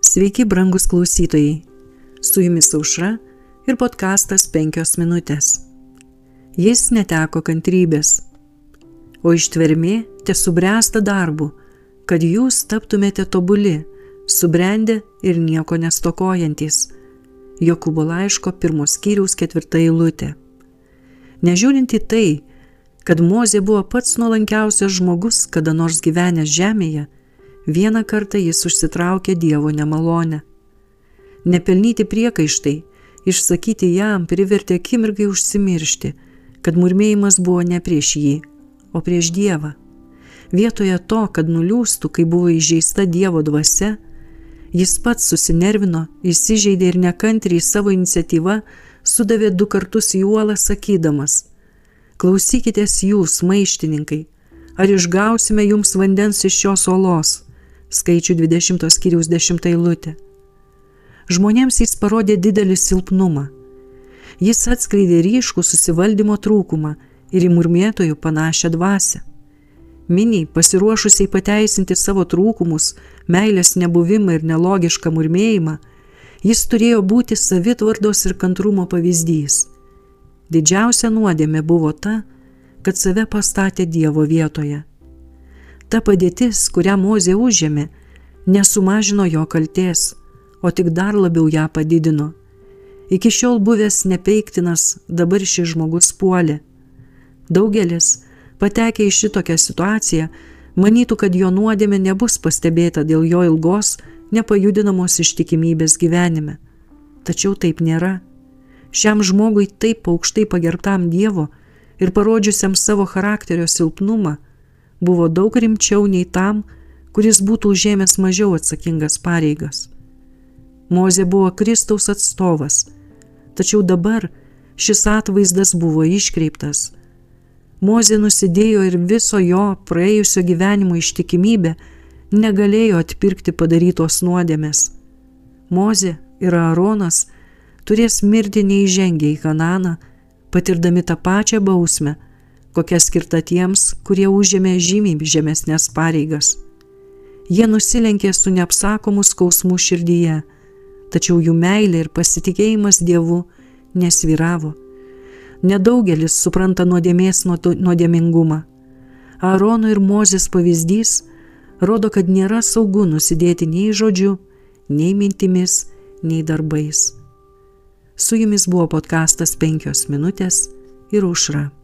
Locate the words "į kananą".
139.34-139.96